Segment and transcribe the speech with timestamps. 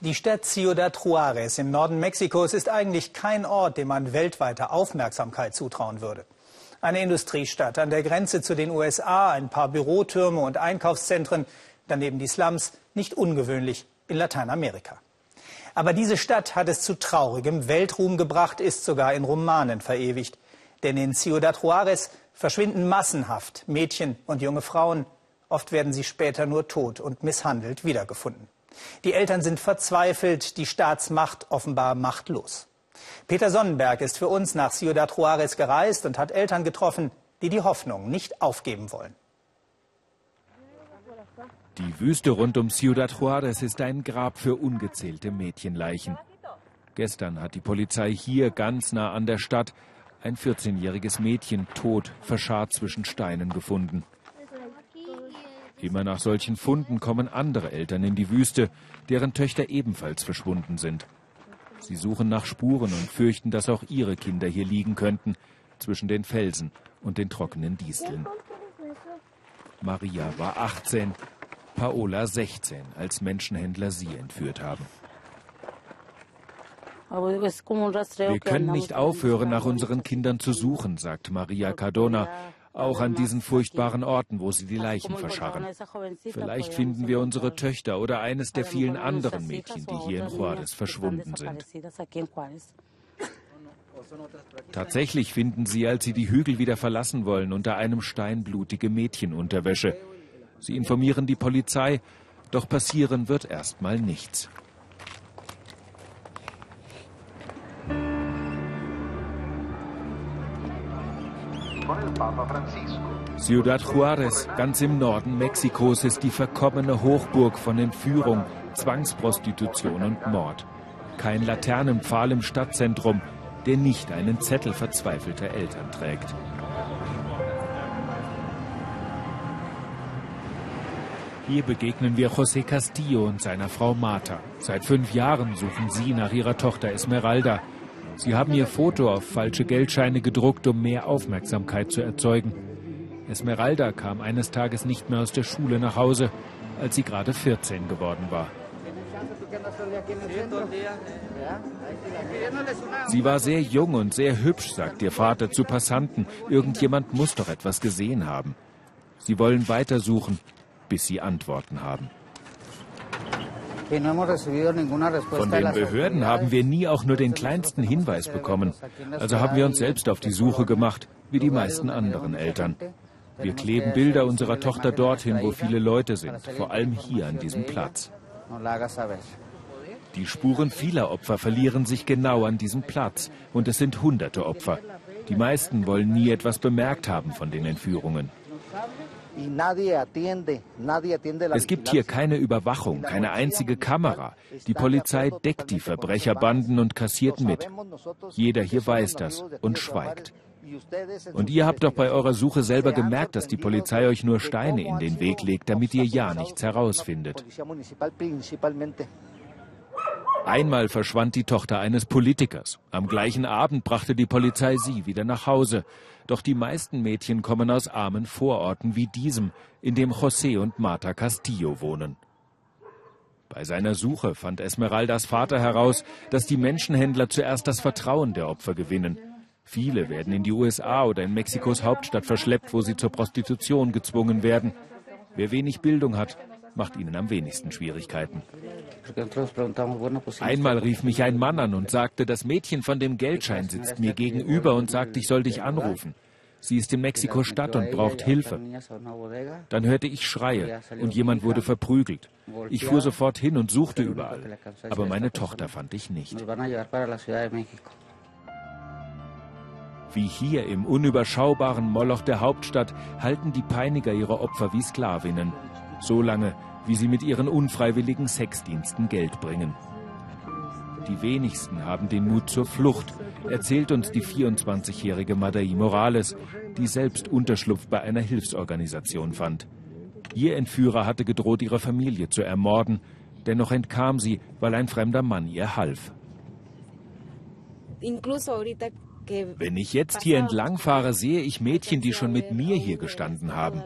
[0.00, 5.54] Die Stadt Ciudad Juárez im Norden Mexikos ist eigentlich kein Ort, dem man weltweite Aufmerksamkeit
[5.54, 6.26] zutrauen würde.
[6.82, 11.46] Eine Industriestadt an der Grenze zu den USA, ein paar Bürotürme und Einkaufszentren,
[11.88, 14.98] daneben die Slums, nicht ungewöhnlich in Lateinamerika.
[15.74, 20.36] Aber diese Stadt hat es zu traurigem Weltruhm gebracht, ist sogar in Romanen verewigt.
[20.82, 25.06] Denn in Ciudad Juárez verschwinden massenhaft Mädchen und junge Frauen.
[25.48, 28.46] Oft werden sie später nur tot und misshandelt wiedergefunden.
[29.04, 32.68] Die Eltern sind verzweifelt, die Staatsmacht offenbar machtlos.
[33.26, 37.10] Peter Sonnenberg ist für uns nach Ciudad Juárez gereist und hat Eltern getroffen,
[37.42, 39.14] die die Hoffnung nicht aufgeben wollen.
[41.78, 46.16] Die Wüste rund um Ciudad Juárez ist ein Grab für ungezählte Mädchenleichen.
[46.94, 49.74] Gestern hat die Polizei hier ganz nah an der Stadt
[50.22, 54.04] ein 14-jähriges Mädchen tot, verscharrt zwischen Steinen gefunden.
[55.80, 58.70] Immer nach solchen Funden kommen andere Eltern in die Wüste,
[59.08, 61.06] deren Töchter ebenfalls verschwunden sind.
[61.80, 65.36] Sie suchen nach Spuren und fürchten, dass auch ihre Kinder hier liegen könnten,
[65.78, 68.26] zwischen den Felsen und den trockenen Disteln.
[69.82, 71.12] Maria war 18,
[71.74, 74.86] Paola 16, als Menschenhändler sie entführt haben.
[77.08, 82.28] Wir können nicht aufhören, nach unseren Kindern zu suchen, sagt Maria Cardona,
[82.76, 85.66] auch an diesen furchtbaren Orten, wo sie die Leichen verscharren.
[86.30, 90.74] Vielleicht finden wir unsere Töchter oder eines der vielen anderen Mädchen, die hier in Juarez
[90.74, 91.64] verschwunden sind.
[94.72, 99.96] Tatsächlich finden sie, als sie die Hügel wieder verlassen wollen, unter einem Stein blutige Mädchenunterwäsche.
[100.60, 102.00] Sie informieren die Polizei,
[102.50, 104.48] doch passieren wird erstmal nichts.
[113.38, 120.66] Ciudad Juárez, ganz im Norden Mexikos, ist die verkommene Hochburg von Entführung, Zwangsprostitution und Mord.
[121.18, 123.20] Kein Laternenpfahl im Stadtzentrum,
[123.66, 126.34] der nicht einen Zettel verzweifelter Eltern trägt.
[131.48, 134.40] Hier begegnen wir José Castillo und seiner Frau Marta.
[134.58, 137.60] Seit fünf Jahren suchen sie nach ihrer Tochter Esmeralda.
[138.16, 142.54] Sie haben ihr Foto auf falsche Geldscheine gedruckt, um mehr Aufmerksamkeit zu erzeugen.
[143.28, 146.30] Esmeralda kam eines Tages nicht mehr aus der Schule nach Hause,
[146.80, 148.48] als sie gerade 14 geworden war.
[153.08, 156.26] Sie war sehr jung und sehr hübsch, sagt ihr Vater zu Passanten.
[156.48, 158.54] Irgendjemand muss doch etwas gesehen haben.
[159.18, 160.38] Sie wollen weitersuchen,
[160.88, 162.10] bis sie Antworten haben.
[163.88, 168.72] Von den Behörden haben wir nie auch nur den kleinsten Hinweis bekommen.
[169.12, 172.76] Also haben wir uns selbst auf die Suche gemacht, wie die meisten anderen Eltern.
[173.38, 177.64] Wir kleben Bilder unserer Tochter dorthin, wo viele Leute sind, vor allem hier an diesem
[177.64, 178.10] Platz.
[180.14, 184.78] Die Spuren vieler Opfer verlieren sich genau an diesem Platz und es sind hunderte Opfer.
[185.28, 188.30] Die meisten wollen nie etwas bemerkt haben von den Entführungen.
[191.52, 194.34] Es gibt hier keine Überwachung, keine einzige Kamera.
[194.66, 197.68] Die Polizei deckt die Verbrecherbanden und kassiert mit.
[198.30, 200.32] Jeder hier weiß das und schweigt.
[201.32, 204.86] Und ihr habt doch bei eurer Suche selber gemerkt, dass die Polizei euch nur Steine
[204.86, 207.44] in den Weg legt, damit ihr ja nichts herausfindet.
[210.46, 212.78] Einmal verschwand die Tochter eines Politikers.
[212.92, 215.84] Am gleichen Abend brachte die Polizei sie wieder nach Hause.
[216.28, 219.50] Doch die meisten Mädchen kommen aus armen Vororten wie diesem,
[219.82, 222.14] in dem José und Marta Castillo wohnen.
[223.48, 228.74] Bei seiner Suche fand Esmeraldas Vater heraus, dass die Menschenhändler zuerst das Vertrauen der Opfer
[228.74, 229.18] gewinnen.
[229.64, 234.44] Viele werden in die USA oder in Mexikos Hauptstadt verschleppt, wo sie zur Prostitution gezwungen
[234.44, 234.74] werden.
[235.34, 236.38] Wer wenig Bildung hat,
[236.76, 238.42] macht ihnen am wenigsten Schwierigkeiten.
[240.40, 244.12] Einmal rief mich ein Mann an und sagte, das Mädchen von dem Geldschein sitzt mir
[244.12, 246.14] gegenüber und sagt, ich soll dich anrufen.
[246.60, 248.58] Sie ist in Mexiko-Stadt und braucht Hilfe.
[249.68, 252.28] Dann hörte ich Schreie und jemand wurde verprügelt.
[252.70, 254.58] Ich fuhr sofort hin und suchte überall.
[254.90, 256.36] Aber meine Tochter fand ich nicht.
[260.12, 265.52] Wie hier im unüberschaubaren Moloch der Hauptstadt halten die Peiniger ihre Opfer wie Sklavinnen.
[266.00, 266.54] So lange,
[266.86, 269.74] wie sie mit ihren unfreiwilligen Sexdiensten Geld bringen.
[271.08, 273.14] Die wenigsten haben den Mut zur Flucht,
[273.48, 276.36] erzählt uns die 24-jährige Madai Morales,
[276.76, 279.68] die selbst Unterschlupf bei einer Hilfsorganisation fand.
[280.34, 283.00] Ihr Entführer hatte gedroht, ihre Familie zu ermorden.
[283.46, 286.12] Dennoch entkam sie, weil ein fremder Mann ihr half.
[289.58, 293.54] Wenn ich jetzt hier entlang fahre, sehe ich Mädchen, die schon mit mir hier gestanden
[293.54, 293.82] haben.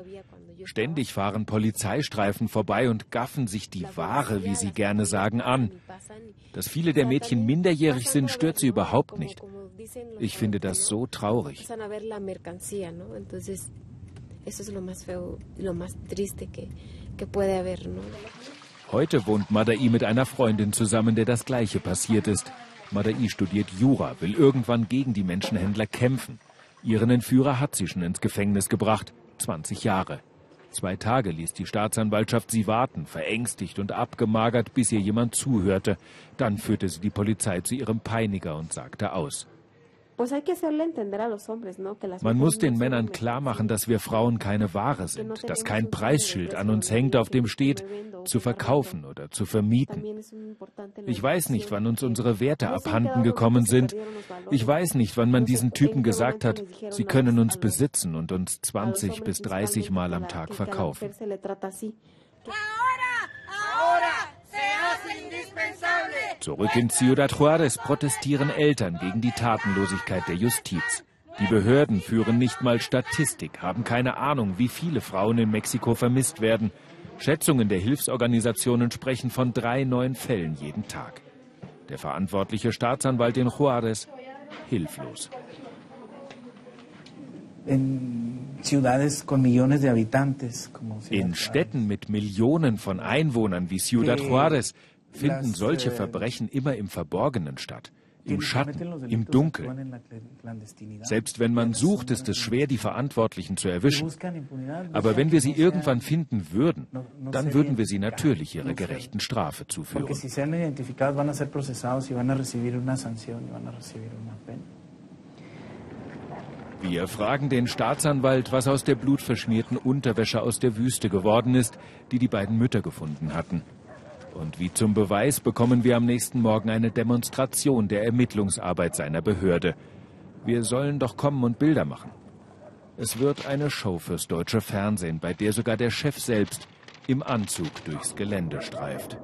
[0.65, 5.71] Ständig fahren Polizeistreifen vorbei und gaffen sich die Ware, wie sie gerne sagen, an.
[6.53, 9.41] Dass viele der Mädchen minderjährig sind, stört sie überhaupt nicht.
[10.19, 11.67] Ich finde das so traurig.
[18.93, 22.53] Heute wohnt Madai mit einer Freundin zusammen, der das Gleiche passiert ist.
[22.91, 26.41] Madai studiert Jura, will irgendwann gegen die Menschenhändler kämpfen.
[26.83, 29.12] Ihren Entführer hat sie schon ins Gefängnis gebracht.
[29.39, 30.21] 20 Jahre.
[30.71, 35.97] Zwei Tage ließ die Staatsanwaltschaft sie warten, verängstigt und abgemagert, bis ihr jemand zuhörte.
[36.37, 39.49] Dann führte sie die Polizei zu ihrem Peiniger und sagte aus.
[42.23, 46.55] Man muss den Männern klar machen, dass wir Frauen keine Ware sind, dass kein Preisschild
[46.55, 47.85] an uns hängt, auf dem steht,
[48.25, 50.05] zu verkaufen oder zu vermieten.
[51.07, 53.97] Ich weiß nicht, wann uns unsere Werte abhanden gekommen sind.
[54.51, 58.61] Ich weiß nicht, wann man diesen Typen gesagt hat, sie können uns besitzen und uns
[58.61, 61.11] 20 bis 30 Mal am Tag verkaufen.
[66.41, 71.05] Zurück in Ciudad Juarez protestieren Eltern gegen die Tatenlosigkeit der Justiz.
[71.39, 76.41] Die Behörden führen nicht mal Statistik, haben keine Ahnung, wie viele Frauen in Mexiko vermisst
[76.41, 76.71] werden.
[77.19, 81.21] Schätzungen der Hilfsorganisationen sprechen von drei neuen Fällen jeden Tag.
[81.91, 84.09] Der verantwortliche Staatsanwalt in Juarez
[84.71, 85.29] hilflos.
[91.11, 94.73] In Städten mit Millionen von Einwohnern wie Ciudad Juarez
[95.12, 97.93] finden solche Verbrechen immer im Verborgenen statt,
[98.25, 100.01] im Schatten, im Dunkeln.
[101.03, 104.11] Selbst wenn man sucht, ist es schwer, die Verantwortlichen zu erwischen.
[104.93, 106.87] Aber wenn wir sie irgendwann finden würden,
[107.31, 110.07] dann würden wir sie natürlich ihrer gerechten Strafe zuführen.
[116.83, 121.79] Wir fragen den Staatsanwalt, was aus der blutverschmierten Unterwäsche aus der Wüste geworden ist,
[122.11, 123.62] die die beiden Mütter gefunden hatten.
[124.35, 129.75] Und wie zum Beweis bekommen wir am nächsten Morgen eine Demonstration der Ermittlungsarbeit seiner Behörde.
[130.44, 132.11] Wir sollen doch kommen und Bilder machen.
[132.97, 136.69] Es wird eine Show fürs deutsche Fernsehen, bei der sogar der Chef selbst
[137.06, 139.19] im Anzug durchs Gelände streift.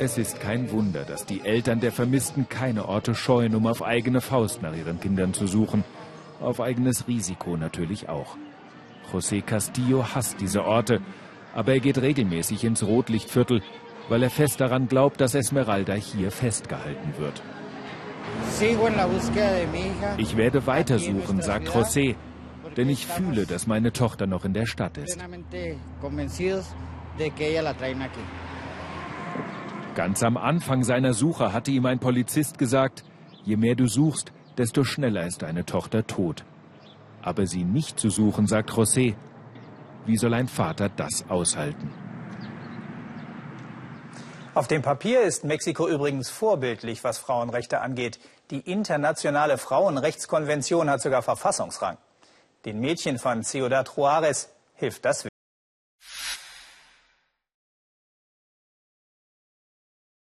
[0.00, 4.20] Es ist kein Wunder, dass die Eltern der Vermissten keine Orte scheuen, um auf eigene
[4.20, 5.82] Faust nach ihren Kindern zu suchen.
[6.40, 8.36] Auf eigenes Risiko natürlich auch.
[9.12, 11.00] José Castillo hasst diese Orte,
[11.54, 13.62] aber er geht regelmäßig ins Rotlichtviertel,
[14.08, 17.42] weil er fest daran glaubt, dass Esmeralda hier festgehalten wird.
[20.18, 22.14] Ich werde weitersuchen, sagt José,
[22.76, 25.18] denn ich fühle, dass meine Tochter noch in der Stadt ist.
[29.94, 33.04] Ganz am Anfang seiner Suche hatte ihm ein Polizist gesagt,
[33.44, 36.44] je mehr du suchst, desto schneller ist deine Tochter tot
[37.22, 39.14] aber sie nicht zu suchen, sagt José.
[40.06, 41.92] Wie soll ein Vater das aushalten?
[44.54, 48.18] Auf dem Papier ist Mexiko übrigens vorbildlich, was Frauenrechte angeht.
[48.50, 51.98] Die internationale Frauenrechtskonvention hat sogar Verfassungsrang.
[52.64, 55.28] Den Mädchen von Ciudad Juarez hilft das